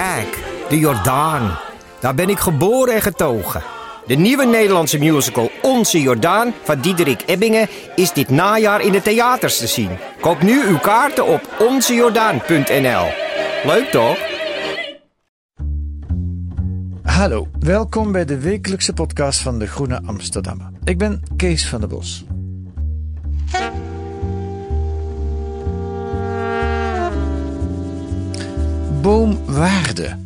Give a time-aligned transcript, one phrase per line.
[0.00, 1.58] Kijk, de Jordaan.
[2.00, 3.62] Daar ben ik geboren en getogen.
[4.06, 9.58] De nieuwe Nederlandse musical Onze Jordaan van Diederik Ebbingen is dit najaar in de theaters
[9.58, 9.90] te zien.
[10.20, 13.06] Koop nu uw kaarten op onzejordaan.nl.
[13.64, 14.18] Leuk toch?
[17.02, 20.70] Hallo, welkom bij de wekelijkse podcast van de Groene Amsterdammer.
[20.84, 22.24] Ik ben Kees van der Bos.
[29.02, 30.16] Boomwaarde,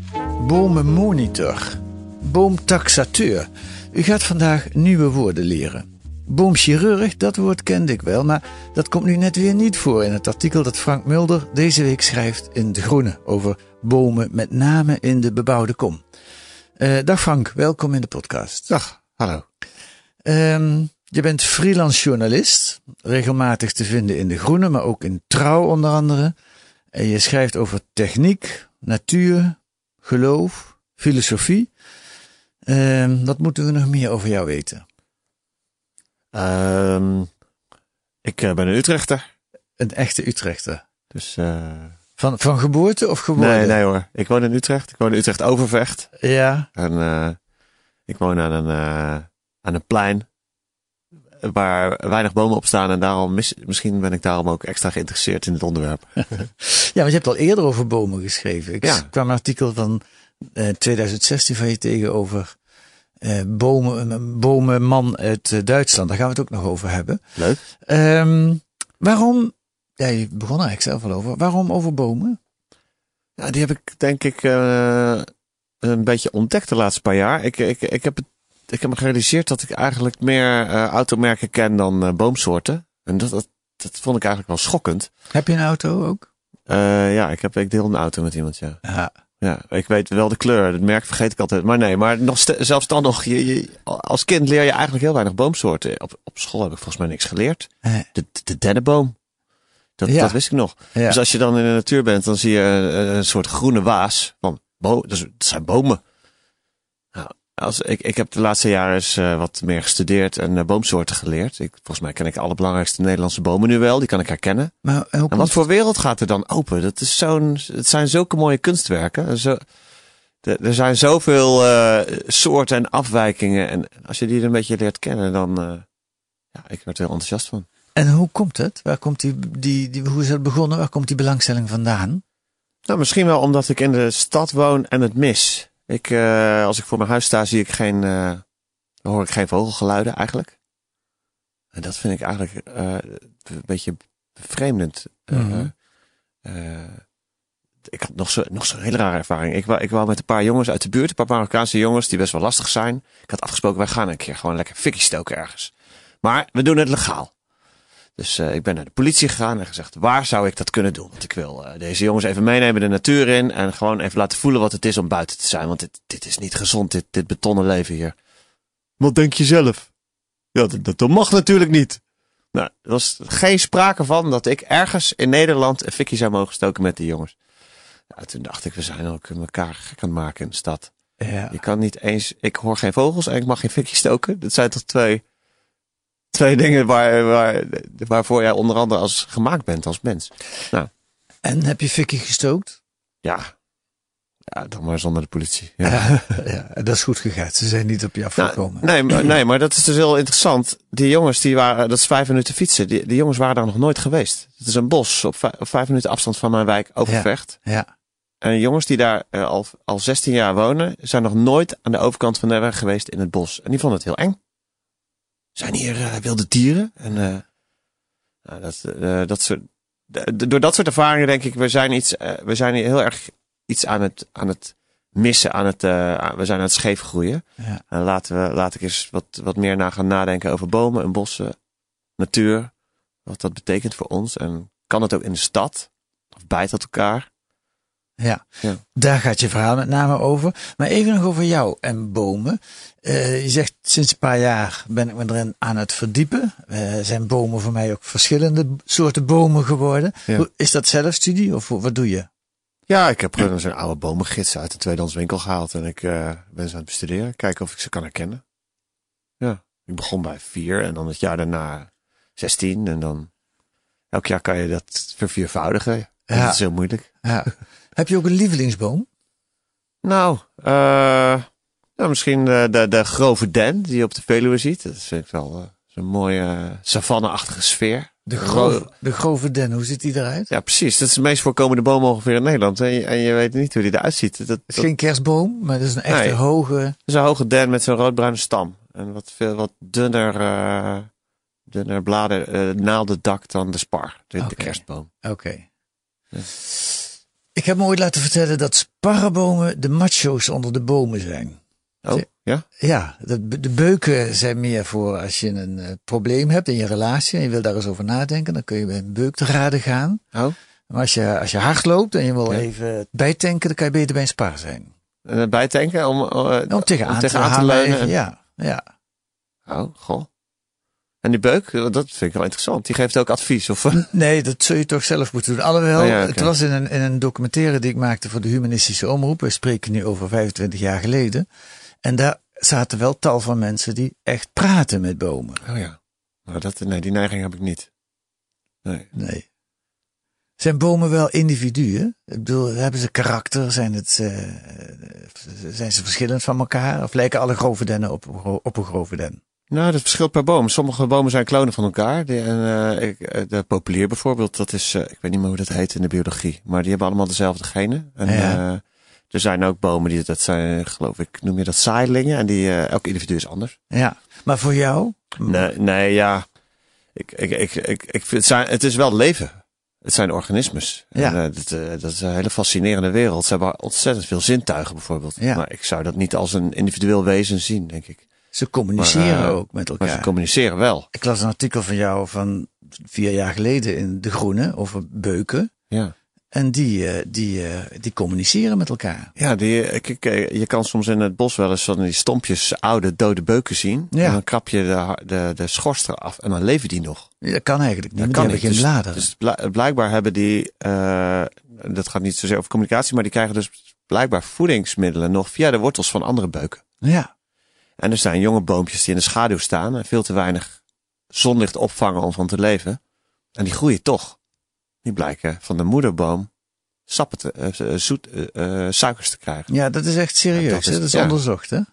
[0.46, 1.78] bomenmonitor,
[2.22, 3.48] boomtaxateur.
[3.92, 5.98] U gaat vandaag nieuwe woorden leren.
[6.26, 10.12] Boomchirurg, dat woord kende ik wel, maar dat komt nu net weer niet voor in
[10.12, 14.96] het artikel dat Frank Mulder deze week schrijft in De Groene over bomen, met name
[15.00, 16.02] in de bebouwde kom.
[16.74, 18.68] Eh, dag Frank, welkom in de podcast.
[18.68, 19.46] Dag, hallo.
[20.22, 25.64] Ehm, je bent freelance journalist, regelmatig te vinden in De Groene, maar ook in Trouw
[25.64, 26.34] onder andere.
[26.94, 29.58] En je schrijft over techniek, natuur,
[30.00, 31.72] geloof, filosofie.
[32.58, 34.86] Ehm, wat moeten we nog meer over jou weten?
[36.30, 37.22] Ehm,
[38.20, 39.32] ik eh, ben een Utrechter.
[39.76, 40.86] Een echte Utrechter.
[41.06, 43.48] Dus, eh, Van, van geboorte of geboorte?
[43.50, 44.08] nee, nee hoor.
[44.12, 44.90] Ik woon in Utrecht.
[44.90, 46.08] Ik woon in Utrecht Overvecht.
[46.20, 47.30] Ja, En eh,
[48.04, 48.70] ik woon aan een,
[49.60, 50.28] aan een plein
[51.40, 52.90] waar weinig bomen op staan.
[52.90, 56.06] En daarom, mis- misschien ben ik daarom ook extra geïnteresseerd in het onderwerp.
[56.14, 56.24] ja,
[56.94, 58.74] want je hebt al eerder over bomen geschreven.
[58.74, 59.00] Ik Ja.
[59.10, 60.00] kwam een artikel van
[60.52, 62.56] eh, 2016 van je tegen over
[63.14, 66.08] eh, bomen, een bomenman uit eh, Duitsland.
[66.08, 67.20] Daar gaan we het ook nog over hebben.
[67.34, 67.58] Leuk.
[67.80, 68.54] Ehm,
[68.98, 69.52] waarom,
[69.94, 71.36] ja, je begon er eigenlijk zelf al over.
[71.36, 72.40] Waarom over bomen?
[73.34, 75.20] Ja, die heb ik denk ik eh,
[75.78, 77.44] een beetje ontdekt de laatste paar jaar.
[77.44, 78.24] Ik, ik, ik, heb, het,
[78.66, 82.86] ik heb me gerealiseerd dat ik eigenlijk meer eh, automerken ken dan eh, boomsoorten.
[83.04, 85.10] En dat, dat, dat vond ik eigenlijk wel schokkend.
[85.30, 86.32] Heb je een auto ook?
[86.64, 88.78] Eh, ja, ik, heb, ik deel een auto met iemand, ja.
[88.82, 89.12] Ja.
[89.38, 90.72] Ja, ik weet wel de kleur.
[90.72, 91.62] Het merk vergeet ik altijd.
[91.62, 93.24] Maar nee, maar nog zelfs dan nog.
[93.24, 96.00] Je, je- als kind leer je eigenlijk heel weinig boomsoorten.
[96.00, 97.68] Op, op school heb ik volgens mij niks geleerd.
[97.80, 99.16] De, de, de dennenboom.
[99.94, 100.20] Dat, Ja.
[100.20, 100.74] dat wist ik nog.
[100.92, 101.06] ja.
[101.06, 103.82] Dus als je dan in de natuur bent, dan zie je eh, een soort groene
[103.82, 104.34] waas.
[104.40, 106.02] Van, bo het zijn bomen.
[107.54, 111.16] Als, ik, ik heb de laatste jaren eens eh, wat meer gestudeerd en eh, boomsoorten
[111.16, 111.58] geleerd.
[111.58, 113.98] Ik, volgens mij ken ik alle belangrijkste Nederlandse bomen nu wel.
[113.98, 114.72] Die kan ik herkennen.
[114.80, 116.82] maar En wat voor wereld gaat er dan open?
[116.82, 119.38] Dat is zo'n, het zijn zulke mooie kunstwerken.
[119.38, 119.56] Zo,
[120.40, 123.68] de- er zijn zoveel eh, soorten en afwijkingen.
[123.68, 125.54] En als je die een beetje leert kennen, dan.
[126.50, 127.66] ja, ik werd er heel enthousiast van.
[127.92, 128.80] En hoe komt het?
[128.82, 130.78] Waar komt die, die, die, hoe is het begonnen?
[130.78, 132.22] Waar komt die belangstelling vandaan?
[132.82, 135.68] Nou, misschien wel omdat ik in de stad woon en het mis.
[135.86, 139.48] Ik, eh, als ik voor mijn huis sta, zie ik geen, dan hoor ik geen
[139.48, 140.58] vogelgeluiden eigenlijk.
[141.70, 142.96] En dat vind ik eigenlijk eh,
[143.42, 143.96] een beetje
[144.32, 145.06] bevreemdend.
[145.24, 145.68] Eh, Mhm.
[147.88, 149.54] ik had nog zo'n nog zo'n hele rare ervaring.
[149.54, 152.08] Ik wou, ik wou met een paar jongens uit de buurt, een paar Marokkaanse jongens
[152.08, 153.04] die best wel lastig zijn.
[153.22, 155.74] Ik had afgesproken, wij gaan een keer gewoon lekker fikkie stoken ergens.
[156.20, 157.32] Maar we doen het legaal.
[158.14, 160.92] Dus eh, ik ben naar de politie gegaan en gezegd, waar zou ik dat kunnen
[160.92, 161.08] doen?
[161.10, 164.38] Want ik wil eh, deze jongens even meenemen de natuur in en gewoon even laten
[164.38, 165.68] voelen wat het is om buiten te zijn.
[165.68, 168.14] Want dit, dit is niet gezond, dit, dit betonnen leven hier.
[168.96, 169.92] Wat denk je zelf?
[170.50, 172.00] Ja, dat, dat- dat mag natuurlijk niet.
[172.52, 176.54] Nou, er was geen sprake van dat ik ergens in Nederland een fikkie zou mogen
[176.54, 177.36] stoken met die jongens.
[178.08, 180.92] Ja, toen dacht ik, we zijn ook elkaar gek aan het maken in de stad.
[181.16, 181.48] Ja.
[181.52, 184.40] Je kan niet eens, ik hoor geen vogels en ik mag geen fikkie stoken.
[184.40, 185.22] Dat zijn toch twee,
[186.34, 187.62] twee dingen waar, waar,
[188.06, 190.30] waarvoor jij onder andere als gemaakt bent als mens.
[191.40, 192.82] En heb je fikkie gestookt?
[193.20, 193.38] Ja,
[194.38, 195.72] ja dan maar zonder de politie.
[195.76, 195.88] Ja.
[195.88, 196.22] Ja.
[196.74, 197.50] ja, dat is goed gegaan.
[197.50, 198.84] Ze zijn niet op je Nou, afgekomen.
[198.84, 200.76] nee, maar, nee, maar dat is dus heel interessant.
[200.90, 202.88] Die jongens, die waren, dat is vijf minuten fietsen.
[202.88, 204.48] Die, die jongens waren daar nog nooit geweest.
[204.56, 207.58] Het is een bos op, vijf, op vijf minuten afstand van mijn wijk, Overvecht.
[207.62, 207.98] Ja.
[208.38, 211.98] En jongens die daar eh, al, al 16 jaar wonen, zijn nog nooit aan de
[211.98, 213.62] overkant van de weg geweest in het bos.
[213.62, 214.42] En die vonden het heel eng.
[215.54, 216.90] Zijn hier eh, wilde dieren?
[216.94, 217.38] En eh,
[218.42, 219.60] nou, dat, eh, dat soort,
[220.48, 222.10] door dat soort ervaringen denk ik, we zijn iets,
[222.44, 223.30] we zijn hier heel erg
[223.66, 224.76] iets aan het, aan het
[225.08, 227.44] missen, aan het, we zijn aan het scheef groeien.
[227.54, 227.82] Ja.
[227.88, 231.12] En laten we, laat ik eens wat, wat meer na gaan nadenken over bomen en
[231.12, 231.56] bossen,
[232.16, 232.72] natuur,
[233.22, 234.36] wat dat betekent voor ons.
[234.36, 235.90] En kan het ook in de stad?
[236.36, 237.32] Of bijt dat elkaar?
[238.16, 238.46] Ja.
[238.60, 238.76] Ja.
[238.92, 240.54] daar gaat je verhaal met name over.
[240.76, 242.60] Maar even nog over jou en bomen.
[243.00, 246.54] Eh, je zegt sinds een paar jaar ben ik me erin aan het verdiepen.
[246.66, 250.12] Eh, zijn bomen voor mij ook verschillende soorten bomen geworden.
[250.26, 250.48] Ja.
[250.56, 252.28] Is dat zelfstudie of wat doe je?
[252.86, 255.74] Ja, ik heb gewoon zo'n oude bomengids uit de tweedehands winkel gehaald.
[255.74, 257.36] En ik eh, ben ze aan het bestuderen.
[257.36, 258.44] Kijken of ik ze kan herkennen.
[259.36, 261.92] Ja, ik begon bij vier en dan het jaar daarna
[262.34, 262.86] 16.
[262.86, 263.30] En dan
[264.08, 266.08] elk jaar kan je dat verviervoudigen.
[266.24, 266.44] Ja.
[266.44, 267.12] Dat is heel moeilijk.
[267.20, 267.44] Ja.
[267.94, 269.06] Heb je ook een lievelingsboom?
[270.00, 271.42] Nou, eh,
[271.96, 274.82] nou misschien de, de, de grove den die je op de Veluwe ziet.
[274.82, 278.12] Dat vind ik wel eh, zo'n mooie uh, savanne-achtige sfeer.
[278.22, 280.48] De Gro- grove, de grove den, hoe ziet die eruit?
[280.48, 280.98] Ja, precies.
[280.98, 282.80] Dat is de meest voorkomende boom ongeveer in Nederland.
[282.80, 284.38] En je, en je weet niet hoe die eruit ziet.
[284.38, 286.32] Dat, dat, Het is geen kerstboom, maar dat is een echte Nee.
[286.32, 286.74] hoge.
[286.74, 288.76] Het is een hoge den met zo'n roodbruine stam.
[288.92, 290.96] En wat veel wat dunner, eh
[291.64, 294.24] dunner bladen, eh naaldendak dan de spar.
[294.26, 294.54] De, de Oké.
[294.54, 295.10] kerstboom.
[295.20, 295.68] Oké.
[297.54, 301.58] Ik heb me ooit laten vertellen dat sparrenbomen de macho's onder de bomen zijn.
[302.02, 302.62] Oh, ja?
[302.78, 306.86] Ja, de, de beuken zijn meer voor als je een eh, probleem hebt in je
[306.86, 309.44] relatie en je wil daar eens over nadenken, dan kun je bij een beuk te
[309.44, 310.20] raden gaan.
[310.32, 310.46] Oh.
[310.86, 312.58] Maar als je, als je hard loopt en je wil Ja.
[312.58, 314.92] even bijtanken, dan kan je beter bij een spar zijn.
[315.22, 318.08] Het bijtanken om, eh, Om tegenaan, om te, tegenaan te leunen.
[318.08, 318.84] Ja, ja.
[319.66, 320.24] Oh, goh.
[321.24, 322.86] En die beuk, dat vind ik wel interessant.
[322.86, 323.70] Die geeft ook advies.
[323.70, 325.64] Of, Nee, dat zul je toch zelf moeten doen.
[325.64, 328.48] Alhoewel, Oh ja, het was in een, in een documentaire die ik maakte voor de
[328.48, 329.40] humanistische omroep.
[329.40, 331.48] We spreken nu over 25 jaar geleden.
[332.00, 335.54] En daar zaten wel tal van mensen die echt praten met bomen.
[335.70, 336.00] oh ja.
[336.42, 337.92] Nou, dat, nee, die neiging heb ik niet.
[338.82, 339.08] Nee.
[339.10, 339.50] Nee.
[340.56, 342.16] Zijn bomen wel individuen?
[342.24, 343.72] Ik bedoel, hebben ze karakter?
[343.72, 344.38] Zijn, het, eh,
[345.70, 347.02] zijn ze verschillend van elkaar?
[347.02, 348.26] Of lijken alle grove dennen op,
[348.62, 349.42] op een grove den?
[349.74, 350.68] Nou, dat verschilt per boom.
[350.68, 352.24] Sommige bomen zijn klonen van elkaar.
[352.26, 355.68] Eh, ik, eh, de populier bijvoorbeeld, dat is, eh, ik weet niet meer hoe dat
[355.68, 356.60] heet in de biologie.
[356.64, 358.10] Maar die hebben allemaal dezelfde genen.
[358.14, 358.82] En, Ja.
[359.28, 362.38] er zijn ook bomen die, dat zijn, geloof ik, noem je dat zaailingen.
[362.38, 363.78] En die, elk individu is anders.
[363.88, 364.16] Ja.
[364.44, 365.12] Maar voor jou?
[365.38, 366.46] Nee, nee, ja.
[367.12, 369.50] Ik, ik, ik, ik, ik vind het, zijn, het is wel leven.
[370.02, 371.06] Het zijn organismes.
[371.10, 371.34] Ja.
[371.34, 373.44] En, dat, dat is een hele fascinerende wereld.
[373.44, 375.36] Ze hebben ontzettend veel zintuigen bijvoorbeeld.
[375.40, 375.56] Ja.
[375.56, 378.26] Maar ik zou dat niet als een individueel wezen zien, denk ik.
[378.54, 380.16] Ze communiceren Maar, eh, ook met Maar elkaar.
[380.16, 381.08] ze communiceren wel.
[381.10, 382.66] Ik las een artikel van jou van
[383.04, 385.72] vier jaar geleden in De Groene over beuken.
[385.88, 386.14] Ja.
[386.48, 389.30] En die, eh, die, eh, die communiceren met elkaar.
[389.34, 389.72] Ja, die,
[390.58, 394.06] je kan soms in het bos wel eens van die stompjes oude dode beuken zien.
[394.10, 394.24] Ja.
[394.24, 397.28] En dan krap je de, de, de schors eraf en dan leven die nog.
[397.38, 398.62] Ja, Dat kan eigenlijk niet, Dat die hebben niet.
[398.64, 399.14] geen Dus- bladeren.
[399.14, 400.72] Dus bla- blijkbaar hebben die,
[401.88, 403.70] dat gaat niet zozeer over communicatie, maar die krijgen dus
[404.06, 406.82] blijkbaar voedingsmiddelen nog via de wortels van andere beuken.
[406.98, 407.33] ja,
[407.96, 410.82] En er zijn jonge boompjes die in de schaduw staan en veel te weinig
[411.28, 413.02] zonlicht opvangen om van te leven.
[413.52, 414.38] En die groeien toch.
[415.02, 416.52] Die blijken van de moederboom
[417.04, 419.74] sappen te, eh, zoet, eh, eh, suikers te krijgen.
[419.74, 420.62] ja, dat is echt serieus.
[420.64, 421.22] Ja, Dat is, is- dat is ja.
[421.22, 421.76] onderzocht, hè?
[421.76, 421.86] Een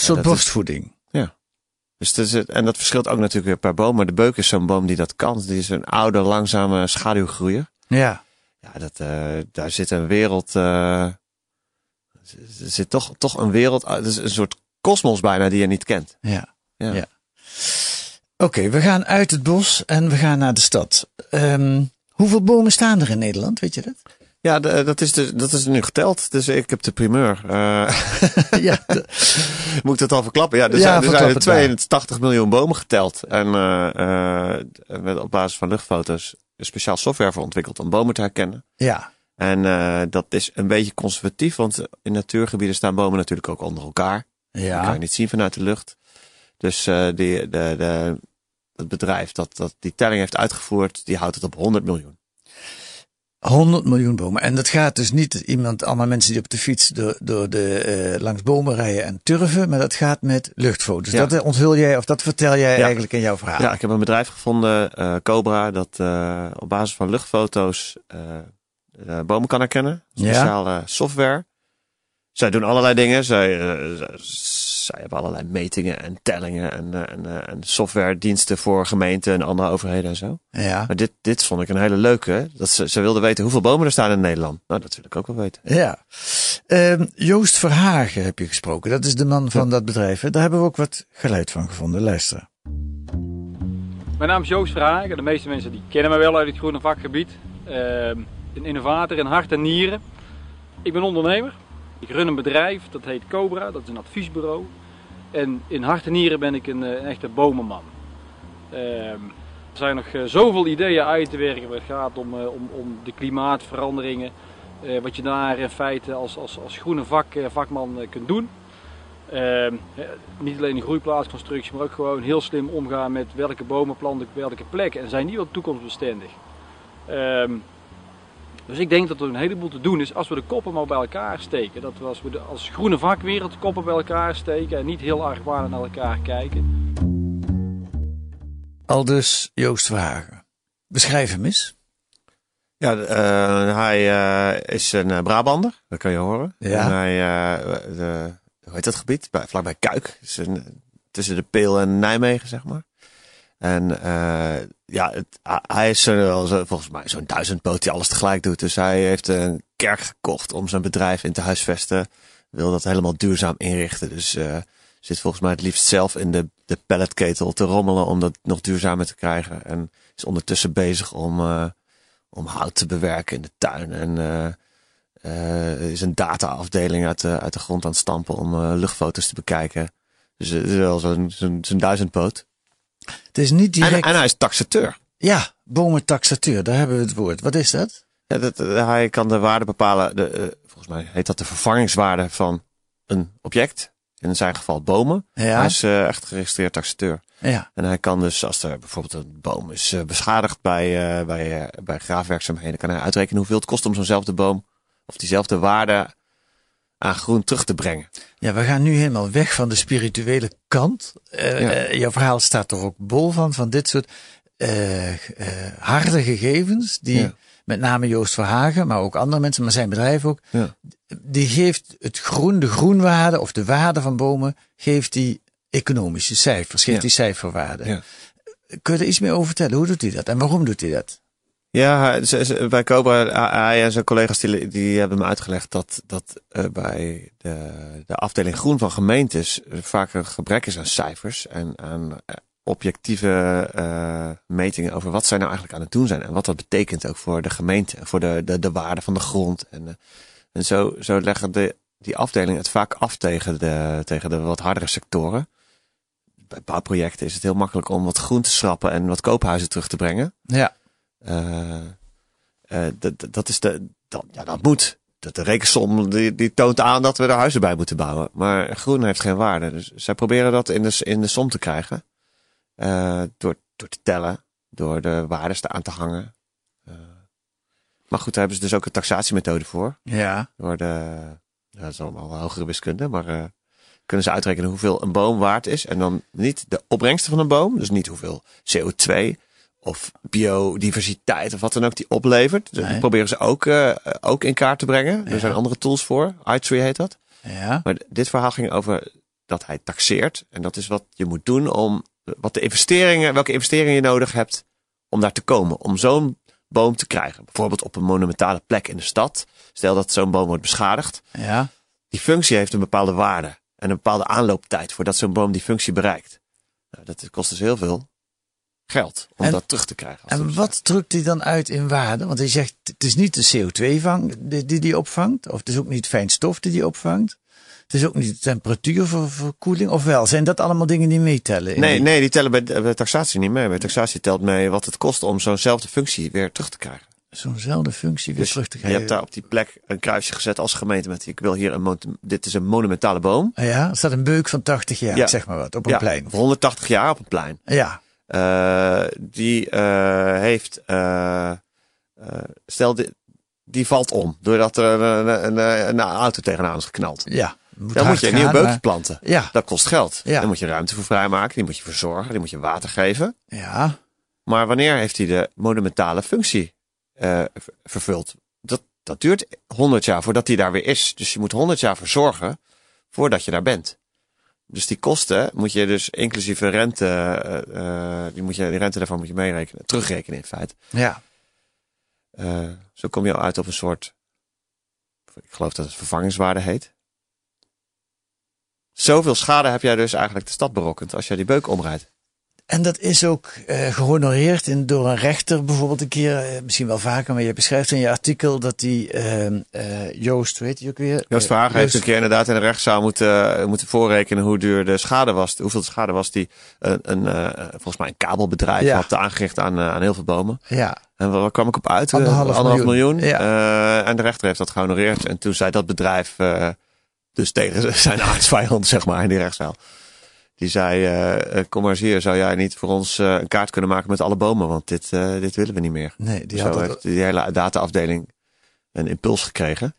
[0.00, 0.92] soort dat is- borstvoeding.
[1.98, 3.96] Dus dat is het, en dat verschilt ook natuurlijk weer per boom.
[3.96, 5.40] Maar de beuk is zo'n boom die dat kan.
[5.40, 7.70] Die is een oude, langzame schaduwgroeier.
[7.86, 8.24] Ja.
[8.60, 10.56] Ja, dat, eh, daar zit een wereld.
[10.56, 11.16] eh, er
[12.70, 13.84] zit toch, toch een wereld.
[13.86, 16.16] Het is een soort kosmos bijna die je niet kent.
[16.20, 16.54] Ja.
[16.76, 16.92] Ja.
[16.92, 17.04] Ja.
[18.36, 21.08] Oké, we gaan uit het bos en we gaan naar de stad.
[21.30, 23.94] Ehm, hoeveel bomen staan er in Nederland, weet je dat?
[24.40, 26.30] Ja, de- dat, is de, dat is nu geteld.
[26.30, 27.40] Dus ik heb de primeur.
[27.48, 28.02] Eh,
[28.68, 29.04] ja, de-
[29.82, 30.58] moet ik dat al verklappen?
[30.58, 31.54] Ja, er Ja, zijn, er verklap zijn het maar.
[31.56, 33.22] 82 miljoen bomen geteld.
[33.22, 34.64] En eh, eh,
[35.02, 38.64] met, op basis van luchtfoto's speciaal software voor ontwikkeld om bomen te herkennen.
[38.76, 43.60] ja, En eh, dat is een beetje conservatief, want in natuurgebieden staan bomen natuurlijk ook
[43.62, 44.24] onder elkaar.
[44.52, 44.92] Dat kan ja.
[44.92, 45.96] je niet zien vanuit de lucht.
[46.56, 48.16] Dus eh die, de, de,
[48.76, 52.18] het bedrijf dat, dat die telling heeft uitgevoerd, die houdt het op 100 miljoen.
[53.38, 54.42] 100 miljoen bomen.
[54.42, 57.78] En dat gaat dus niet iemand, allemaal mensen die op de fiets door, door de,
[57.78, 61.12] eh, langs bomen rijden en turven, maar dat gaat met luchtfoto's.
[61.12, 61.26] Ja.
[61.26, 62.82] Dat eh, onthul jij, of dat vertel jij Ja.
[62.82, 63.62] eigenlijk in jouw verhaal.
[63.62, 64.90] Ja, ik heb een bedrijf gevonden,
[65.22, 66.00] Cobra, dat
[66.58, 67.96] op basis van luchtfoto's
[69.26, 70.04] bomen kan herkennen.
[70.12, 70.32] Ja.
[70.32, 71.44] Speciale software.
[72.32, 73.24] Zij doen allerlei dingen.
[73.24, 78.86] Zij, eh, zij, hebben allerlei metingen en tellingen en, eh, en, eh, en softwarediensten voor
[78.86, 80.38] gemeenten en andere overheden en zo.
[80.50, 80.84] Ja.
[80.86, 82.50] Maar dit, dit vond ik een hele leuke.
[82.54, 84.60] Dat ze, ze wilden weten hoeveel bomen er staan in Nederland.
[84.66, 85.62] Nou, dat wil ik ook wel weten.
[85.64, 86.04] Ja.
[86.66, 88.90] Ehm, Joost Verhagen heb je gesproken.
[88.90, 90.20] Dat is de man van dat bedrijf.
[90.20, 92.00] Daar hebben we ook wat geluid van gevonden.
[92.00, 92.48] Luister.
[94.18, 95.16] Mijn naam is Joost Verhagen.
[95.16, 97.30] De meeste mensen die kennen me wel uit het groene vakgebied.
[97.64, 98.18] Ehm,
[98.54, 100.00] een innovator in hart en nieren.
[100.82, 101.54] Ik ben ondernemer.
[102.02, 103.70] Ik run een bedrijf, dat heet Cobra.
[103.70, 104.64] Dat is een adviesbureau.
[105.30, 107.82] En in hart en nieren ben ik een, eh, echte bomenman.
[108.70, 108.80] Ehm,
[109.72, 112.68] er zijn nog eh, zoveel ideeën uit te werken waar het gaat om, eh, om,
[112.72, 114.30] om de klimaatveranderingen.
[115.02, 118.48] Wat je daar in feite als, als, als groene vak, vakman kunt doen.
[119.32, 120.04] Ehm, eh,
[120.38, 124.34] niet alleen de groeiplaatsconstructie, maar ook gewoon heel slim omgaan met welke bomen planten op
[124.34, 124.94] welke plek.
[124.94, 126.30] En zijn die wel toekomstbestendig.
[127.06, 127.52] Ehm,
[128.66, 130.86] dus ik denk dat er een heleboel te doen is als we de koppen maar
[130.86, 131.80] bij elkaar steken.
[131.80, 135.00] Dat we als we de, als groene vakwereld de koppen bij elkaar steken en niet
[135.00, 136.92] heel argwanend naar elkaar kijken.
[138.86, 140.46] Al dus Joost Verhagen.
[140.86, 141.80] Beschrijf hem eens.
[142.76, 146.54] Ja, eh, hij eh, is een uh, Brabander, dat kan je horen.
[146.58, 146.84] Ja.
[146.84, 147.66] En hij, eh,
[147.96, 149.28] de, hoe heet dat gebied?
[149.30, 150.18] Bij, vlakbij Kuik.
[150.20, 152.82] Dus een, tussen de Peel en Nijmegen, zeg maar.
[153.58, 154.60] En eh,
[154.92, 155.12] ja,
[155.66, 158.58] hij is volgens mij zo'n duizendpoot die alles tegelijk doet.
[158.58, 162.06] Dus hij heeft een kerk gekocht om zijn bedrijf in te huisvesten.
[162.50, 164.08] Wil dat helemaal duurzaam inrichten.
[164.08, 164.56] Dus eh,
[165.00, 168.60] zit volgens mij het liefst zelf in de, de pelletketel te rommelen om dat nog
[168.60, 169.64] duurzamer te krijgen.
[169.64, 171.66] En is ondertussen bezig om, eh,
[172.28, 173.92] om hout te bewerken in de tuin.
[173.92, 174.18] En
[175.12, 179.34] eh, is een dataafdeling uit de, uit de grond aan het stampen om luchtfoto's te
[179.34, 179.92] bekijken.
[180.36, 182.46] Dus het is wel zo'n duizendpoot.
[183.26, 184.06] Het is niet En, direct...
[184.06, 184.98] en hij is taxateur.
[185.16, 187.40] Ja, bomentaxateur, daar hebben we het woord.
[187.40, 188.04] Wat is dat?
[188.26, 190.16] Ja, dat, eh, hij kan de waarde bepalen.
[190.16, 192.62] De, eh, volgens mij heet dat de vervangingswaarde van
[193.06, 193.90] een object.
[194.18, 195.26] In zijn geval bomen.
[195.32, 195.56] Ja.
[195.56, 197.20] Hij is eh, echt geregistreerd taxateur.
[197.38, 201.98] Ja, En hij kan dus, als er bijvoorbeeld een boom is beschadigd bij, bij, bij
[201.98, 204.64] graafwerkzaamheden, kan hij uitrekenen hoeveel het kost om zo'nzelfde boom
[205.06, 206.14] of diezelfde waarde
[207.02, 208.08] aan groen terug te brengen.
[208.38, 211.12] ja, we gaan nu helemaal weg van de spirituele kant.
[211.30, 211.38] Ja.
[211.38, 214.10] eh, jouw verhaal staat er ook bol van, van dit soort
[214.56, 215.12] eh,
[215.78, 217.34] harde gegevens, die Ja.
[217.64, 220.76] met name Joost Verhagen, maar ook andere mensen, maar zijn bedrijf ook, Ja.
[221.22, 226.84] die geeft het groen, de groenwaarde of de waarde van bomen, geeft die economische cijfers,
[226.84, 228.02] geeft die cijferwaarde.
[228.82, 229.76] Kun je er iets meer over vertellen?
[229.76, 231.20] Hoe doet hij dat en waarom doet hij dat?
[231.72, 232.20] Ja,
[232.68, 237.72] bij Cobra, hij en zijn collega's die, hebben me uitgelegd dat, dat eh, bij de,
[238.06, 243.68] de afdeling groen van gemeentes vaak een gebrek is aan cijfers en aan eh, objectieve
[243.74, 247.06] eh, metingen over wat zij nou eigenlijk aan het doen zijn en wat dat betekent
[247.06, 249.68] ook voor de gemeente, en voor de, de, de waarde van de grond.
[249.68, 249.98] En,
[250.52, 254.60] en zo, zo leggen de, die afdeling het vaak af tegen de, tegen de wat
[254.60, 255.48] hardere sectoren.
[256.34, 259.88] Bij bouwprojecten is het heel makkelijk om wat groen te schrappen en wat koophuizen terug
[259.88, 260.34] te brengen.
[260.42, 260.76] Ja,
[262.98, 265.00] dat- dat- dat is de, dat, ja, dat moet.
[265.18, 268.28] Dat de rekensom die, die toont aan dat we er huizen bij moeten bouwen.
[268.32, 269.70] Maar groen heeft geen waarde.
[269.70, 272.04] Dus zij proberen dat in de, in de som te krijgen.
[272.74, 274.44] Eh, door, door te tellen.
[274.68, 276.34] Door de waardes aan te hangen.
[276.84, 276.94] Eh,
[278.08, 279.98] maar goed, daar hebben ze dus ook een taxatiemethode voor.
[280.02, 281.20] ja, Door de,
[281.70, 283.08] dat is allemaal hogere wiskunde.
[283.08, 283.44] Maar eh,
[284.06, 285.86] kunnen ze uitrekenen hoeveel een boom waard is.
[285.86, 287.78] En dan niet de opbrengsten van een boom.
[287.78, 288.42] Dus niet hoeveel
[288.76, 289.36] CO2
[289.84, 292.68] of biodiversiteit of wat dan ook die oplevert.
[292.74, 292.98] Dus Nee.
[292.98, 295.24] proberen ze ook, eh, ook in kaart te brengen.
[295.24, 295.30] Ja.
[295.30, 296.34] Er zijn andere tools voor.
[296.44, 297.18] iTree heet dat.
[297.42, 297.80] ja.
[297.84, 299.12] Maar dit verhaal ging over
[299.46, 300.44] dat hij taxeert.
[300.50, 304.32] En dat is wat je moet doen om wat de investeringen, welke investeringen je nodig
[304.32, 304.64] hebt
[305.08, 305.80] om daar te komen.
[305.80, 307.44] Om zo'n boom te krijgen.
[307.44, 309.46] Bijvoorbeeld op een monumentale plek in de stad.
[309.72, 311.22] Stel dat zo'n boom wordt beschadigd.
[311.32, 311.68] ja.
[312.08, 313.46] Die functie heeft een bepaalde waarde.
[313.76, 316.40] En een bepaalde aanlooptijd voordat zo'n boom die functie bereikt.
[316.90, 318.08] Nou, dat kost dus heel veel
[318.92, 320.28] geld om En- dat terug te krijgen.
[320.28, 322.26] En wat drukt hij dan uit in waarde?
[322.26, 324.00] Want hij zegt, het is niet de CO2
[324.38, 325.50] die, die die opvangt.
[325.50, 327.36] Of het is ook niet fijn stof die die opvangt.
[327.82, 329.90] Het is ook niet de temperatuurverkoeling.
[329.90, 331.80] Of wel, zijn dat allemaal dingen die meetellen?
[331.80, 333.68] Nee, die- nee, die tellen bij, bij taxatie niet mee.
[333.68, 337.06] Bij taxatie telt mee wat het kost om zo'nzelfde functie weer terug te krijgen.
[337.30, 339.00] Zo'nzelfde functie weer Dus terug te je krijgen.
[339.00, 341.98] hebt daar op die plek een kruisje gezet als gemeente met ik wil hier een
[342.20, 343.52] dit is een monumentale boom.
[343.54, 345.26] Ah Ja, er staat een beuk van 80 jaar, Ja.
[345.26, 346.24] zeg maar wat, op een ja, plein.
[346.28, 347.58] voor 180 jaar op een plein.
[347.64, 348.00] Ja,
[349.20, 351.58] die eh, heeft, eh, eh,
[352.66, 353.10] stel die,
[353.64, 357.22] die valt om doordat er een, een, een, een auto tegenaan is geknald.
[357.24, 357.56] ja.
[357.76, 359.18] Moet Dan moet je een gaan, nieuw beukje planten.
[359.22, 360.20] Ja, Dat kost geld.
[360.24, 360.38] Ja.
[360.38, 361.54] Daar moet je ruimte voor vrijmaken.
[361.54, 362.30] Die moet je verzorgen.
[362.30, 363.36] Die moet je water geven.
[363.46, 363.98] ja.
[364.44, 366.74] Maar wanneer heeft hij de monumentale functie
[367.12, 368.34] eh, v- vervuld?
[368.60, 371.14] Dat, dat duurt 100 jaar voordat hij daar weer is.
[371.14, 372.60] Dus je moet 100 jaar verzorgen
[373.10, 373.98] voordat je daar bent.
[374.72, 378.78] Dus die kosten moet je dus inclusief de rente, eh, eh, die, moet je, die
[378.78, 380.74] rente daarvan moet je meerekenen, terugrekenen in feite.
[380.90, 381.22] Ja,
[382.30, 384.14] Eh, zo kom je al uit op een soort,
[385.34, 386.92] ik geloof dat het vervangingswaarde heet.
[388.92, 392.10] Zoveel schade heb jij dus eigenlijk de stad berokkend als jij die beuk omrijdt.
[392.72, 396.86] En dat is ook eh, gehonoreerd in, door een rechter bijvoorbeeld een keer, eh, misschien
[396.86, 400.88] wel vaker, maar je beschrijft in je artikel dat die ehm, eh, Joost, weet je
[400.88, 401.24] ook weer?
[401.28, 404.96] Joost Vragen heeft een keer inderdaad in de rechtszaal moeten, moeten voorrekenen hoe duur de
[404.96, 405.58] schade was.
[405.58, 406.48] Hoeveel de schade was die
[406.78, 408.96] een, een, volgens mij een kabelbedrijf Ja.
[408.96, 410.60] had aangericht aan, aan heel veel bomen.
[410.66, 412.12] Ja, En waar kwam ik op uit?
[412.12, 413.18] Eh, Anderhalf miljoen.
[413.18, 413.38] Ja.
[413.38, 415.26] Eh, en de rechter heeft dat gehonoreerd.
[415.26, 416.36] En toen zei dat bedrijf,
[417.32, 419.74] dus tegen zijn aardsvijand, zeg maar, in die rechtszaal.
[420.62, 423.70] Die zei, eh, kom maar eens hier, zou jij niet voor ons eh, een kaart
[423.70, 424.68] kunnen maken met alle bomen?
[424.68, 426.14] Want dit, dit willen we niet meer.
[426.18, 428.28] nee, die Zo had heeft die hele dataafdeling
[428.92, 429.94] een impuls gekregen.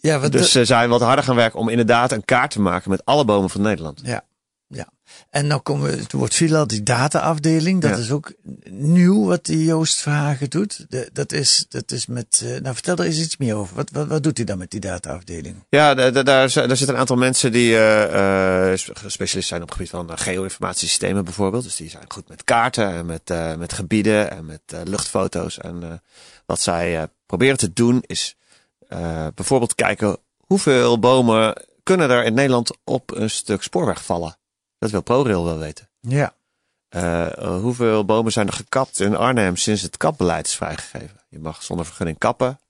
[0.00, 3.04] Ja, dus ze zijn wat harder gaan werken om inderdaad een kaart te maken met
[3.04, 4.00] alle bomen van Nederland.
[4.04, 4.24] Ja,
[4.72, 4.88] ja.
[5.30, 7.80] En nou komen we, het wordt veel al die dataafdeling.
[7.80, 7.96] Dat Ja.
[7.96, 8.32] is ook
[8.70, 10.86] nieuw wat die Joost Verhagen doet.
[10.88, 13.76] De, dat, is, dat is met, eh, nou vertel er eens iets meer over.
[13.76, 15.56] Wat, wat, wat doet hij dan met die dataafdeling?
[15.68, 19.62] Ja, da- da- daar, daar zitten een aantal mensen die eh, eh, spe- specialist zijn
[19.62, 21.62] op het gebied van geo-informatiesystemen bijvoorbeeld.
[21.64, 25.58] Dus die zijn goed met kaarten en met, met gebieden en met luchtfoto's.
[25.58, 26.02] En
[26.46, 28.36] wat zij proberen te doen is
[29.34, 34.36] bijvoorbeeld kijken hoeveel bomen kunnen er in Nederland op een stuk spoorweg vallen.
[34.82, 35.88] Dat wil ProRail wel weten.
[36.00, 36.34] Ja,
[36.88, 41.20] Eh, eh, hoeveel bomen zijn er gekapt in Arnhem sinds het kapbeleid is vrijgegeven?
[41.28, 42.60] Je mag zonder vergunning kappen.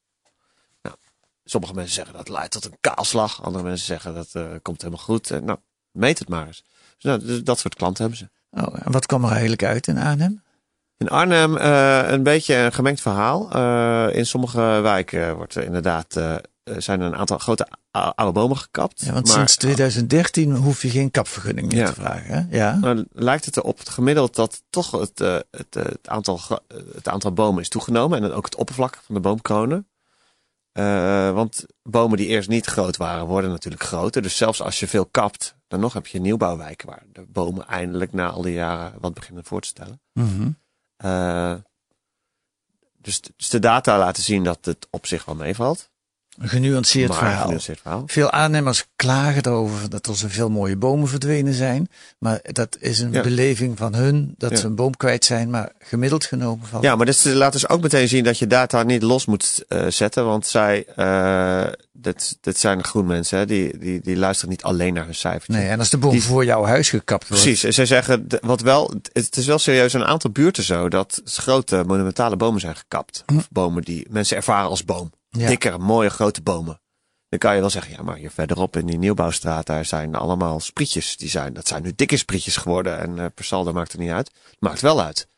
[0.83, 0.97] Nou,
[1.45, 3.43] sommige mensen zeggen dat leidt tot een kaalslag.
[3.43, 5.31] Andere mensen zeggen dat eh, komt helemaal goed.
[5.31, 5.59] Nou,
[5.91, 6.65] meet het maar eens.
[6.95, 8.61] Dus, nou, dus dat soort klanten hebben ze.
[8.63, 10.43] oh, en wat kwam er eigenlijk uit in Arnhem?
[10.97, 13.57] In Arnhem een beetje een gemengd verhaal.
[14.11, 16.15] In sommige wijken wordt er inderdaad,
[16.65, 19.01] zijn er een aantal grote ou- oude bomen gekapt.
[19.05, 21.87] Ja, want Maar- sinds 2013 hoef je geen kapvergunning meer Ja.
[21.87, 22.35] te vragen.
[22.49, 22.57] Hè?
[22.57, 26.77] Ja, Nou, lijkt het erop gemiddeld dat toch het, eh, het, eh, het, aantal, eh,
[26.95, 28.17] het aantal bomen is toegenomen.
[28.23, 29.87] En dan ook het oppervlak van de boomkronen.
[30.73, 34.23] Eh, want bomen die eerst niet groot waren, worden natuurlijk groter.
[34.23, 38.13] Dus zelfs als je veel kapt, dan nog heb je nieuwbouwwijken waar de bomen eindelijk
[38.13, 40.01] na al die jaren wat beginnen voor te stellen.
[40.13, 40.51] Mhm.
[40.97, 41.55] Eh,
[42.99, 45.91] dus, dus de data laten zien dat het op zich wel meevalt.
[46.39, 47.41] Een genuanceerd maar verhaal.
[47.43, 48.03] genuanceerd verhaal.
[48.07, 51.89] Veel aannemers klagen erover dat er zoveel mooie bomen verdwenen zijn.
[52.19, 53.23] Maar dat is een Ja.
[53.23, 54.57] beleving van hun dat Ja.
[54.57, 55.51] ze een boom kwijt zijn.
[55.51, 58.83] Maar gemiddeld genomen valt Ja, maar dit laat dus ook meteen zien dat je data
[58.83, 60.25] niet los moet eh, zetten.
[60.25, 65.05] Want zij, eh dit, dit zijn groenmensen, hè, die, die, die luisteren niet alleen naar
[65.05, 65.53] hun cijfertje.
[65.63, 67.43] Nee, en als de boom Die- voor jouw huis gekapt wordt.
[67.43, 71.21] Precies, en zij zeggen, wat wel, het is wel serieus een aantal buurten zo, dat
[71.25, 73.25] grote monumentale bomen zijn gekapt.
[73.37, 75.13] Of bomen die mensen ervaren als boom.
[75.33, 75.41] Hm.
[75.41, 75.47] Ja.
[75.47, 76.81] Dikke, mooie, grote bomen.
[77.29, 80.61] Dan kan je wel zeggen, ja, maar hier verderop in die nieuwbouwstraat, daar zijn allemaal
[80.61, 81.17] sprietjes.
[81.17, 84.11] Die zijn, dat zijn nu dikke sprietjes geworden en eh per saldo maakt het niet
[84.11, 84.31] uit.
[84.59, 85.29] Maakt wel uit.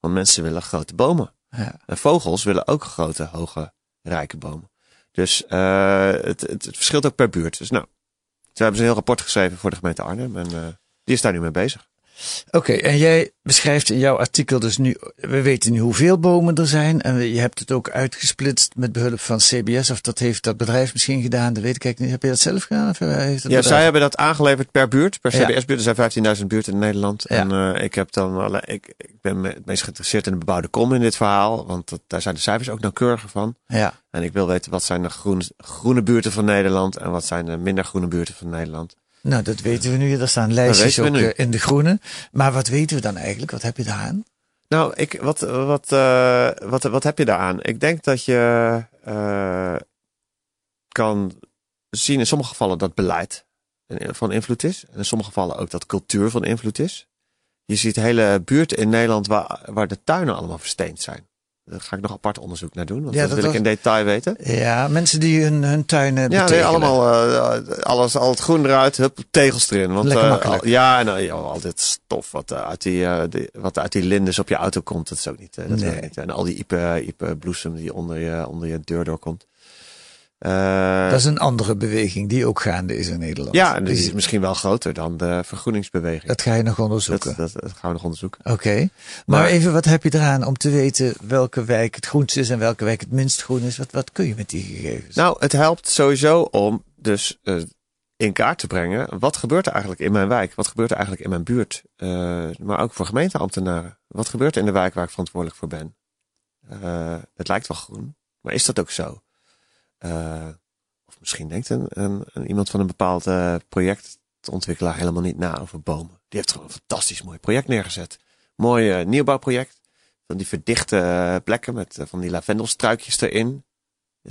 [0.00, 1.32] Want mensen willen grote bomen.
[1.48, 1.80] Ja.
[1.86, 4.70] En vogels willen ook grote, hoge, rijke bomen.
[5.10, 7.58] Dus eh, het, het, het verschilt ook per buurt.
[7.58, 7.92] Dus nou, toen
[8.54, 10.36] hebben ze een heel rapport geschreven voor de gemeente Arnhem.
[10.36, 10.66] En eh,
[11.04, 11.88] die is daar nu mee bezig.
[12.50, 16.66] Oké, en jij beschrijft in jouw artikel dus nu, we weten nu hoeveel bomen er
[16.66, 17.00] zijn.
[17.02, 19.90] En je hebt het ook uitgesplitst met behulp van CBS.
[19.90, 22.10] Of dat heeft dat bedrijf misschien gedaan, dat weet ik eigenlijk niet.
[22.10, 22.90] Heb je dat zelf gedaan?
[22.90, 25.30] Of heeft het Ja, bedrijf- zij hebben dat aangeleverd per buurt, per.
[25.30, 25.86] CBS-buurt.
[25.86, 27.24] Er zijn 15.000 buurten in Nederland.
[27.28, 27.36] Ja.
[27.36, 30.38] En eh, ik heb dan alle, ik, ik ben me- het meest geïnteresseerd in de
[30.38, 31.66] bebouwde kom in dit verhaal.
[31.66, 33.54] Want dat, daar zijn de cijfers ook nauwkeuriger van.
[33.66, 37.24] Ja, En ik wil weten wat zijn de groen, groene buurten van Nederland en wat
[37.24, 38.96] zijn de minder groene buurten van Nederland.
[39.24, 40.16] Nou dat weten we nu.
[40.16, 42.00] Er staan lijstjes ook eh, in de groene.
[42.32, 43.50] Maar wat weten we dan eigenlijk?
[43.50, 44.24] Wat heb je daar aan?
[44.68, 47.62] Nou, ik, wat, wat, eh, wat, wat heb je daaraan?
[47.62, 49.76] Ik denk dat je eh,
[50.88, 51.32] kan
[51.90, 53.44] zien in sommige gevallen dat beleid
[53.88, 54.84] van invloed is.
[54.90, 57.06] En in sommige gevallen ook dat cultuur van invloed is.
[57.64, 61.28] Je ziet hele buurten in Nederland waar, waar de tuinen allemaal versteend zijn.
[61.66, 63.58] Daar ga ik nog apart onderzoek naar doen, want Ja, dat, dat wil was- ik
[63.66, 64.36] in detail weten.
[64.42, 68.96] Ja, mensen die hun, hun tuinen Ja, nee, allemaal eh, alles, al het groen eruit,
[68.96, 69.92] hup, tegels erin.
[69.92, 70.62] Want, Lekker makkelijk.
[70.62, 73.92] al- ja, en eh, ja, al dit stof wat, eh, uit die, die, wat uit
[73.92, 75.54] die lindes op je auto komt, dat is ook niet.
[75.54, 76.00] dat Nee.
[76.00, 76.16] niet.
[76.16, 79.46] En al die ipe, ipe bloesem die onder je, onder je deur doorkomt.
[80.44, 83.54] Eh, Dat is een andere beweging die ook gaande is in Nederland.
[83.56, 86.24] ja, en die is misschien wel groter dan de vergroeningsbeweging.
[86.26, 87.34] dat ga je nog onderzoeken.
[87.36, 88.52] dat, dat gaan we nog onderzoeken.
[88.52, 88.88] Oké, maar,
[89.40, 92.58] Maar- even wat heb je eraan om te weten welke wijk het groenst is en
[92.58, 93.76] welke wijk het minst groen is?
[93.76, 95.14] Wat, wat kun je met die gegevens?
[95.16, 97.56] Nou, het helpt sowieso om dus eh,
[98.16, 99.18] in kaart te brengen.
[99.18, 100.54] Wat gebeurt er eigenlijk in mijn wijk?
[100.54, 101.82] Wat gebeurt er eigenlijk in mijn buurt?
[101.96, 102.08] Eh,
[102.58, 103.98] maar ook voor gemeenteambtenaren.
[104.06, 105.96] Wat gebeurt er in de wijk waar ik verantwoordelijk voor ben?
[107.34, 109.22] Het lijkt wel groen, maar is dat ook zo?
[110.04, 110.48] Eh,
[111.06, 115.58] of misschien denkt een, een, een- iemand van een bepaald eh, projectontwikkelaar helemaal niet na
[115.58, 116.20] over bomen.
[116.28, 118.18] Die heeft gewoon een fantastisch mooi project neergezet.
[118.56, 119.80] Mooi eh, nieuwbouwproject.
[120.26, 123.64] Van die verdichte plekken met van die lavendelstruikjes erin.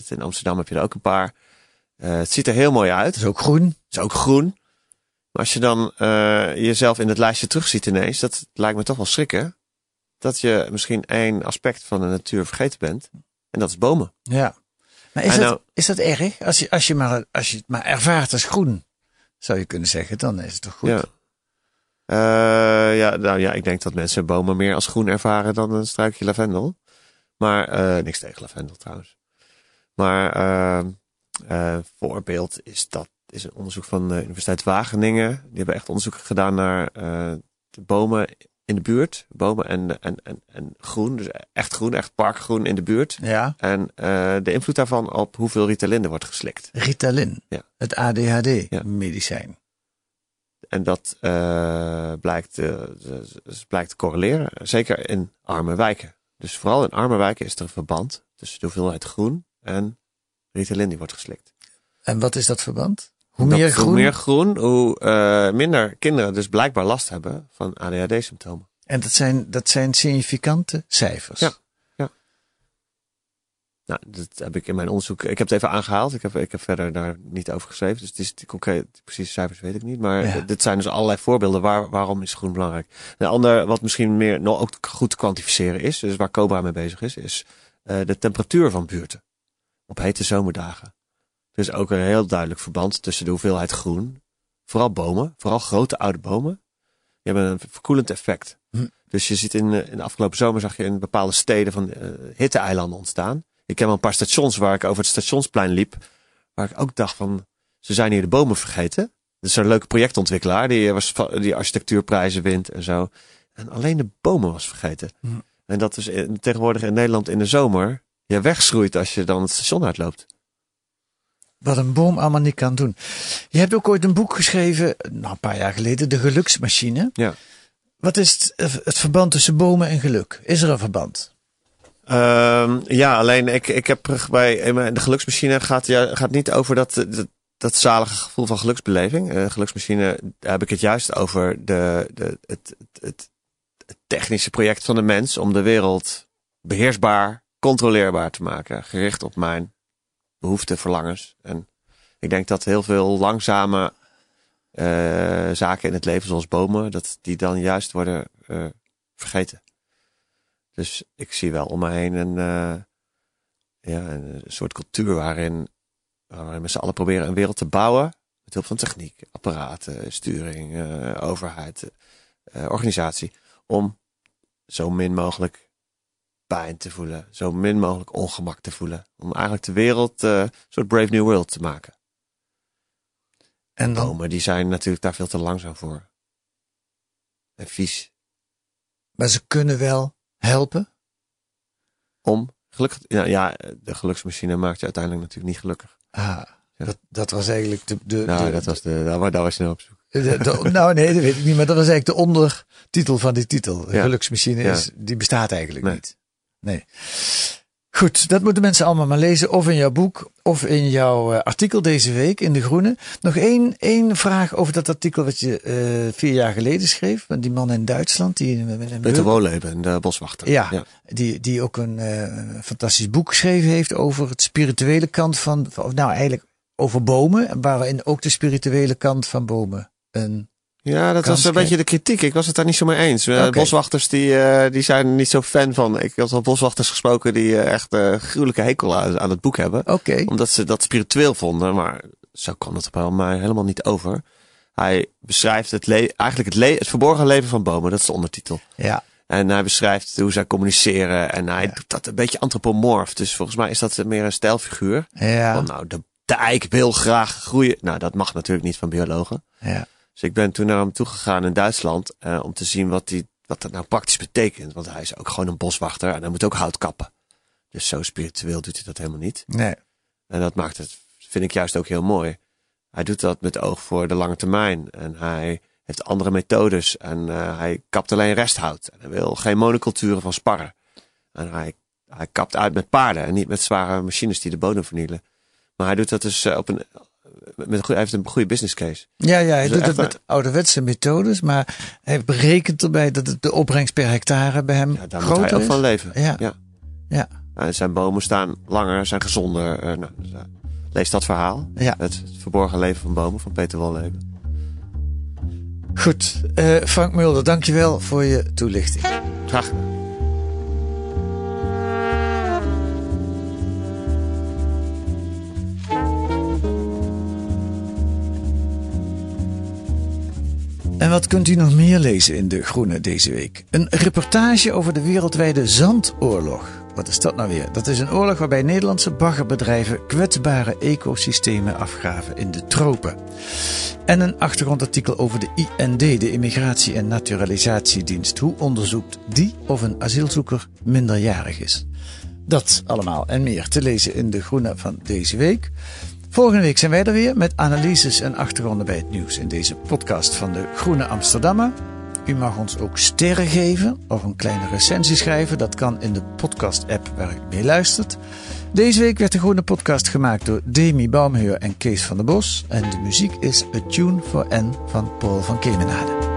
[0.08, 1.34] In Amsterdam heb je er ook een paar.
[1.96, 3.14] Eh, het ziet er heel mooi uit.
[3.14, 3.76] Dat is ook groen.
[3.90, 4.46] is ook groen.
[5.32, 8.98] Maar als je dan eh, jezelf in het lijstje terugziet ineens, dat lijkt me toch
[8.98, 9.58] wel schrikken.
[10.18, 13.10] Dat je misschien één aspect van de natuur vergeten bent.
[13.50, 14.14] En dat is bomen.
[14.22, 14.56] Ja.
[15.14, 16.42] Maar is, dat, nou- is dat erg?
[16.42, 18.86] Als je, als, je maar, als je het maar ervaart als groen,
[19.38, 20.90] zou je kunnen zeggen, dan is het toch goed?
[20.90, 21.04] Ja.
[22.06, 25.88] Eh, ja, nou ja, ik denk dat mensen bomen meer als groen ervaren dan een
[25.88, 26.76] struikje lavendel.
[27.38, 29.18] Maar eh, niks tegen lavendel trouwens.
[29.94, 30.32] Maar
[31.48, 35.42] eh, voorbeeld is dat is een onderzoek van de Universiteit Wageningen.
[35.48, 36.92] Die hebben echt onderzoek gedaan naar
[37.70, 38.28] de bomen
[38.66, 39.26] in de buurt.
[39.30, 43.18] Bomen en, en, en, en groen, dus echt groen, echt parkgroen in de buurt.
[43.22, 43.54] Ja.
[43.58, 46.70] En eh, de invloed daarvan op hoeveel Ritalin er wordt geslikt.
[46.74, 47.62] Ritalin, Ja.
[47.78, 48.08] het Ja.
[48.08, 49.58] ADHD-medicijn.
[50.70, 52.60] En dat eh, blijkt,
[53.68, 54.50] blijkt te correleren.
[54.68, 56.16] Zeker in arme wijken.
[56.38, 60.00] Dus vooral in arme wijken is er een verband tussen de hoeveelheid groen en
[60.52, 61.54] Ritalin die wordt geslikt.
[62.02, 63.14] En wat is dat verband?
[63.34, 63.86] Hoe meer groen?
[63.86, 68.68] Hoe meer groen, hoe eh, minder kinderen dus blijkbaar last hebben van ADHD-symptomen.
[68.86, 71.40] En dat zijn, dat zijn significante cijfers.
[71.40, 71.52] Ja.
[73.86, 75.24] Nou, dat heb ik in mijn onderzoek.
[75.24, 76.14] Ik heb het even aangehaald.
[76.14, 78.00] Ik heb, ik heb verder daar niet over geschreven.
[78.00, 80.00] Dus het is die concreet, die precieze cijfers weet ik niet.
[80.00, 80.40] Maar Ja.
[80.40, 81.62] dit zijn dus allerlei voorbeelden.
[81.62, 82.88] Waar, waarom is groen belangrijk?
[83.18, 86.72] Een ander, wat misschien meer nog ook goed te kwantificeren is, dus waar Cobra mee
[86.72, 87.46] bezig is, is
[87.84, 89.24] eh, de temperatuur van buurten.
[89.86, 90.94] Op hete zomerdagen.
[91.54, 94.22] Er is ook een heel duidelijk verband tussen de hoeveelheid groen.
[94.66, 96.62] Vooral bomen, vooral grote oude bomen.
[97.22, 98.58] Die hebben een verkoelend effect.
[98.70, 98.88] Hm.
[99.08, 101.92] Dus je ziet in, eh, in de afgelopen zomer zag je in bepaalde steden van
[101.92, 103.44] eh hitteeilanden ontstaan.
[103.66, 105.96] Ik wel een paar stations waar ik over het stationsplein liep.
[106.54, 107.46] Waar ik ook dacht van,
[107.80, 109.12] ze zijn hier de bomen vergeten.
[109.40, 113.10] Dat is een leuke projectontwikkelaar die, was, va- die architectuurprijzen wint en zo.
[113.54, 115.10] En alleen de bomen was vergeten.
[115.20, 115.28] Hm.
[115.66, 119.42] En dat is in- tegenwoordig in Nederland in de zomer je wegschroeit als je dan
[119.42, 120.26] het station uitloopt.
[121.64, 122.96] Wat een boom allemaal niet kan doen.
[123.50, 127.10] Je hebt ook ooit een boek geschreven, nou, een paar jaar geleden, De Geluksmachine.
[127.14, 127.34] Ja.
[127.98, 130.42] Wat is het, het verband tussen bomen en geluk?
[130.44, 131.34] Is er een verband?
[132.06, 136.94] Ehm, ja, alleen ik, ik heb bij de geluksmachine gaat, ja, gaat niet over dat,
[136.94, 139.32] dat, dat zalige gevoel van geluksbeleving.
[139.32, 143.30] Eh, geluksmachine daar heb ik het juist over de, de, het, het,
[143.86, 146.28] het technische project van de mens om de wereld
[146.62, 148.84] beheersbaar, controleerbaar te maken.
[148.84, 149.73] Gericht op mijn
[150.44, 151.36] behoeften, verlangens.
[151.42, 151.68] En
[152.20, 153.94] ik denk dat heel veel langzame
[154.72, 158.66] eh, zaken in het leven, zoals bomen, dat die dan juist worden eh,
[159.16, 159.62] vergeten.
[160.72, 162.82] Dus ik zie wel om me heen een, eh,
[163.94, 165.68] ja, een soort cultuur waarin,
[166.28, 168.14] waarin we z'n allen proberen een wereld te bouwen.
[168.44, 171.92] Met hulp van techniek, apparaten, sturing, overheid,
[172.54, 173.32] organisatie.
[173.66, 173.98] Om
[174.66, 175.63] zo min mogelijk
[176.54, 177.28] pijn te voelen.
[177.32, 179.06] Zo min mogelijk ongemak te voelen.
[179.18, 181.94] Om eigenlijk de wereld eh, een soort Brave New World te maken.
[183.74, 186.10] En dan, Bomen die zijn natuurlijk daar veel te langzaam voor.
[187.56, 188.12] En vies.
[189.12, 190.94] maar ze kunnen wel helpen.
[192.22, 193.00] Om gelukkig.
[193.08, 195.98] Ja, ja, de geluksmachine maakt je uiteindelijk natuurlijk niet gelukkig.
[196.10, 196.44] Ah,
[196.76, 196.86] Ja.
[196.86, 197.98] dat, dat was eigenlijk de...
[198.06, 200.06] de, Nou, de- dat was de, daar, daar was je nou op zoek.
[200.10, 201.56] de- de- nou, nee, dat weet ik niet.
[201.56, 203.86] Maar dat was eigenlijk de ondertitel van die titel.
[203.86, 204.02] De Ja.
[204.02, 204.72] geluksmachine Ja.
[204.72, 205.94] is, die bestaat eigenlijk Nee.
[205.94, 206.18] niet.
[206.64, 206.86] Nee.
[207.96, 209.52] Goed, dat moeten mensen allemaal maar lezen.
[209.52, 212.98] Of in jouw boek, of in jouw eh, artikel deze week in De Groene.
[213.22, 217.26] Nog één, één vraag over dat artikel wat je eh, vier jaar geleden schreef.
[217.28, 218.38] Van die man in Duitsland.
[218.38, 219.24] Die, met een Peter
[219.82, 220.50] de boswachter.
[220.50, 225.68] Ja, Die, die ook een eh, fantastisch boek geschreven heeft over het spirituele kant van,
[225.76, 226.46] of nou eigenlijk
[226.76, 230.50] over bomen, waarin ook de spirituele kant van bomen een
[230.84, 232.22] Ja, dat was een beetje de kritiek.
[232.22, 233.28] Ik was het daar niet zo mee eens.
[233.28, 233.50] Eh.
[233.50, 236.00] Boswachters die, eh, die zijn er niet zo fan van.
[236.00, 239.58] Ik had wel boswachters gesproken die eh, echt eh gruwelijke hekel aan, aan het boek
[239.58, 239.88] hebben.
[239.88, 240.24] Oké.
[240.26, 241.76] Omdat ze dat spiritueel vonden.
[241.76, 242.02] Maar
[242.34, 244.22] zo kwam het bij mij helemaal niet over.
[244.74, 247.92] Hij beschrijft het le- eigenlijk het, le- het verborgen leven van bomen.
[247.92, 248.60] Dat is de ondertitel.
[248.76, 251.32] Ja, En hij beschrijft hoe zij communiceren.
[251.34, 253.14] En hij doet dat een beetje antropomorf.
[253.14, 255.08] Dus volgens mij is dat meer een stijlfiguur.
[255.12, 257.78] ja, Van nou, de, de eik wil graag groeien.
[257.82, 259.44] Nou, dat mag natuurlijk niet van biologen.
[259.60, 259.88] ja.
[260.14, 262.14] Dus ik ben toen naar hem toegegaan in Duitsland.
[262.20, 264.74] eh, om te zien wat, die, wat dat nou praktisch betekent.
[264.74, 266.14] Want hij is ook gewoon een boswachter.
[266.14, 267.14] En hij moet ook hout kappen.
[267.70, 269.44] Dus zo spiritueel doet hij dat helemaal niet.
[269.48, 269.76] Nee.
[270.28, 272.38] En dat maakt het, vind ik juist ook heel mooi.
[272.92, 274.90] Hij doet dat met oog voor de lange termijn.
[274.90, 276.98] En hij heeft andere methodes.
[276.98, 278.88] En eh, hij kapt alleen resthout.
[278.88, 280.76] En hij wil geen monoculturen van sparren.
[281.32, 281.74] En hij,
[282.10, 283.24] hij kapt uit met paarden.
[283.24, 285.24] En niet met zware machines die de bodem vernielen.
[285.76, 286.84] Maar hij doet dat dus eh, op een,
[287.56, 289.06] met een goede, hij heeft een goede business case.
[289.18, 293.42] Ja, ja, hij Dus doet het met ouderwetse methodes, maar hij berekent erbij dat het
[293.42, 295.68] de opbrengst per hectare bij hem Ja, daar moet groter hij ook is.
[295.68, 296.12] van leven.
[296.22, 296.36] Ja.
[296.40, 296.54] ja.
[297.10, 297.28] Ja.
[297.56, 299.80] En zijn bomen staan langer, zijn gezonder.
[299.80, 300.40] eh, nou, dus, eh,
[300.92, 301.70] lees dat verhaal.
[301.76, 301.96] Ja.
[301.98, 304.32] Het verborgen leven van bomen van Peter Wolleben.
[305.94, 309.06] Goed, uh, Frank Mulder, dankjewel voor je toelichting.
[309.48, 310.03] Graag gedaan.
[320.98, 323.64] En wat kunt u nog meer lezen in De Groene deze week?
[323.70, 326.70] Een reportage over de wereldwijde zandoorlog.
[326.96, 327.72] Wat is dat nou weer?
[327.72, 333.18] Dat is een oorlog waarbij Nederlandse baggerbedrijven kwetsbare ecosystemen afgraven in de tropen.
[334.06, 338.40] En een achtergrondartikel over de IND, de Immigratie- en Naturalisatiedienst.
[338.40, 341.86] Hoe onderzoekt die of een asielzoeker minderjarig is?
[342.48, 345.72] Dat allemaal en meer te lezen in De Groene van deze week.
[346.34, 349.76] Volgende week zijn wij er weer met analyses en achtergronden bij het nieuws in deze
[349.76, 351.72] podcast van de Groene Amsterdammer.
[352.26, 355.58] U mag ons ook sterren geven of een kleine recensie schrijven.
[355.58, 358.18] Dat kan in de podcast-app waar u mee luistert.
[358.72, 362.66] Deze week werd de Groene Podcast gemaakt door Demi Baumheur en Kees van der Bos.
[362.68, 366.33] En de muziek is A Tune for N van Paul van Kemenade.